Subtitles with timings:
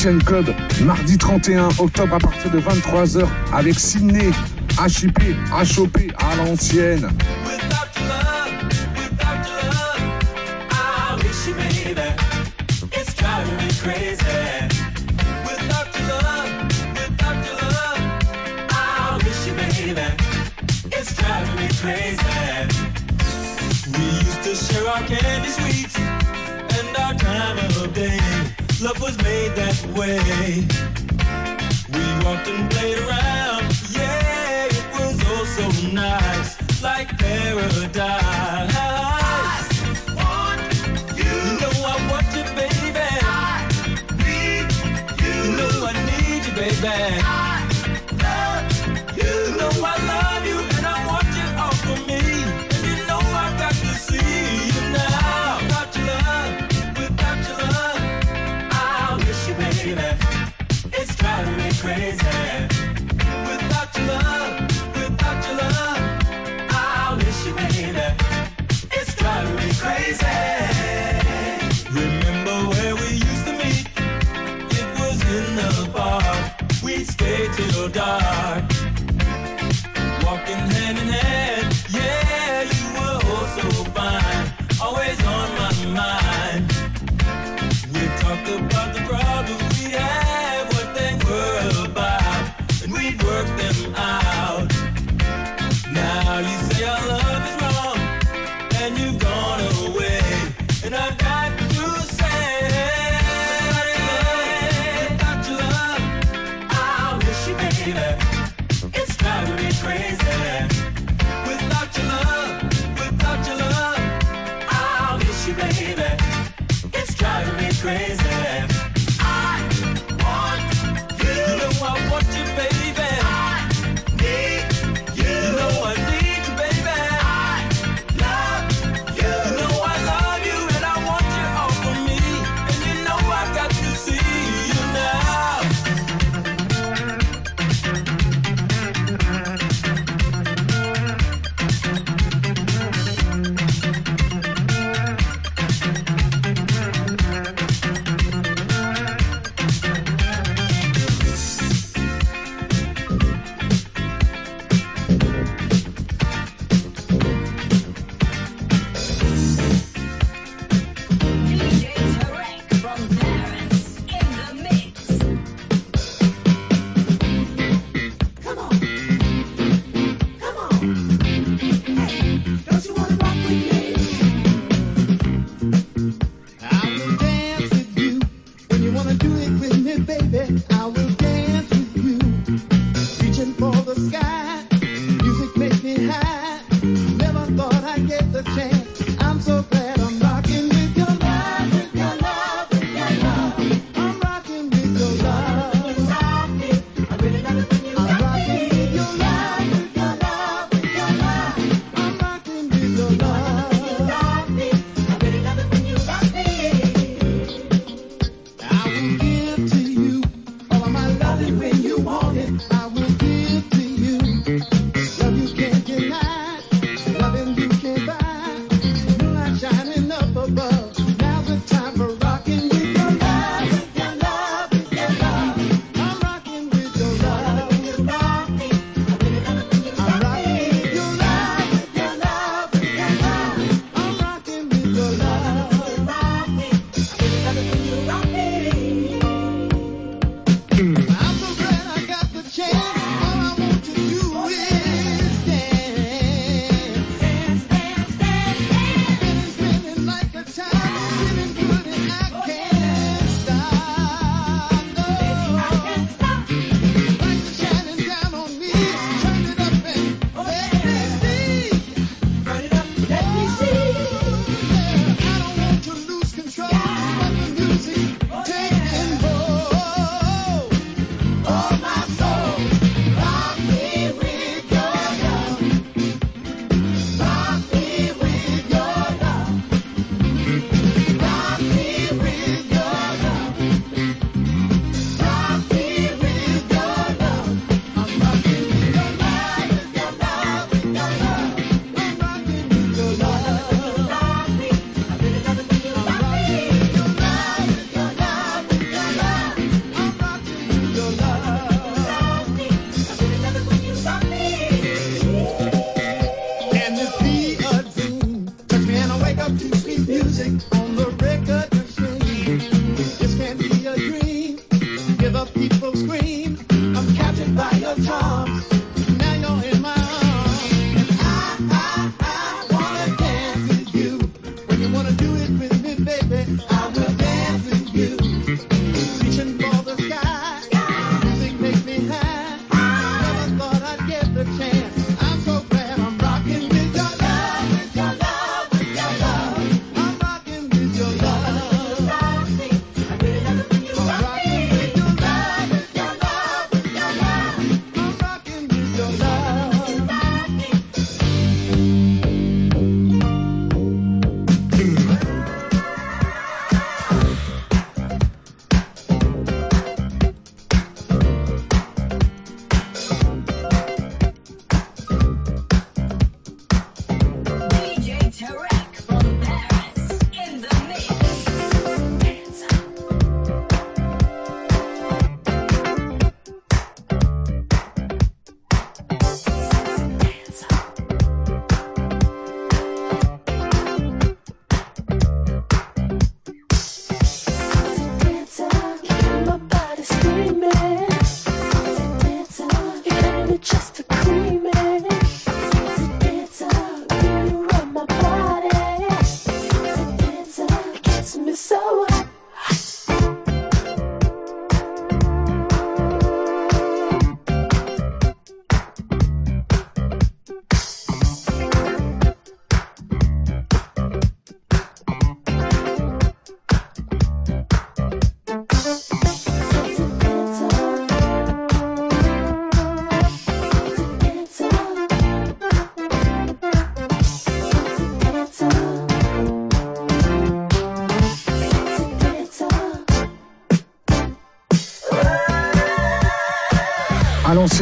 [0.00, 0.46] Club,
[0.82, 4.30] mardi 31 octobre à partir de 23h avec Sydney,
[4.80, 5.18] HIP,
[5.52, 7.06] HOP à l'ancienne.
[28.82, 30.64] Love was made that way.
[31.92, 33.66] We walked and played around.
[33.90, 37.90] Yeah, it was all so nice, like paradise.
[42.56, 42.98] Baby.
[45.82, 46.80] I need you, baby.
[46.80, 47.29] Back.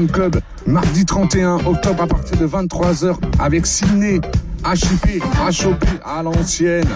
[0.00, 4.20] Club, mardi 31 octobre à partir de 23h avec Sydney,
[4.64, 6.88] HIP, HOP à l'ancienne.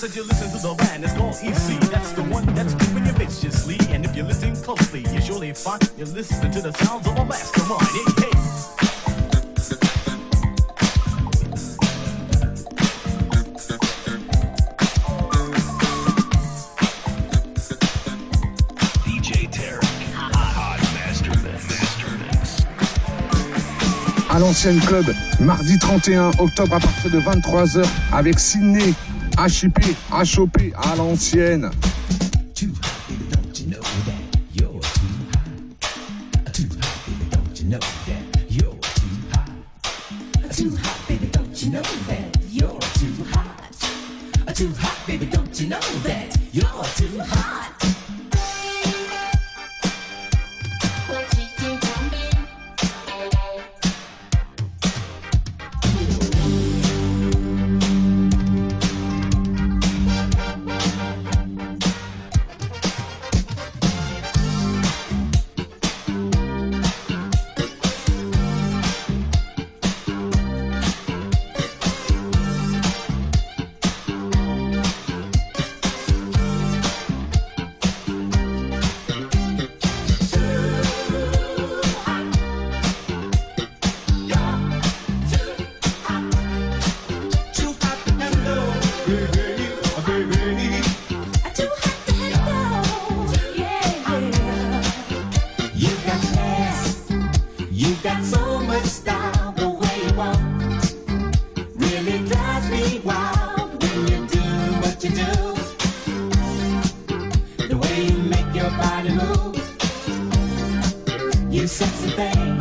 [0.00, 1.78] Said you listen to the band, it's called EC.
[1.90, 3.76] That's the one that's moving you viciously.
[3.90, 7.24] And if you listen closely, you surely find you're listening to the sounds of a
[7.26, 7.82] mastermind.
[7.82, 8.40] Hey, hey.
[24.30, 28.94] à l'ancienne club, mardi 31 octobre à partir de 23h avec Sydney,
[29.48, 31.70] HIP, HOP à l'ancienne.
[111.50, 112.59] You sexy thing.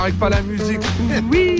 [0.00, 1.59] T'arrêtes pas la musique.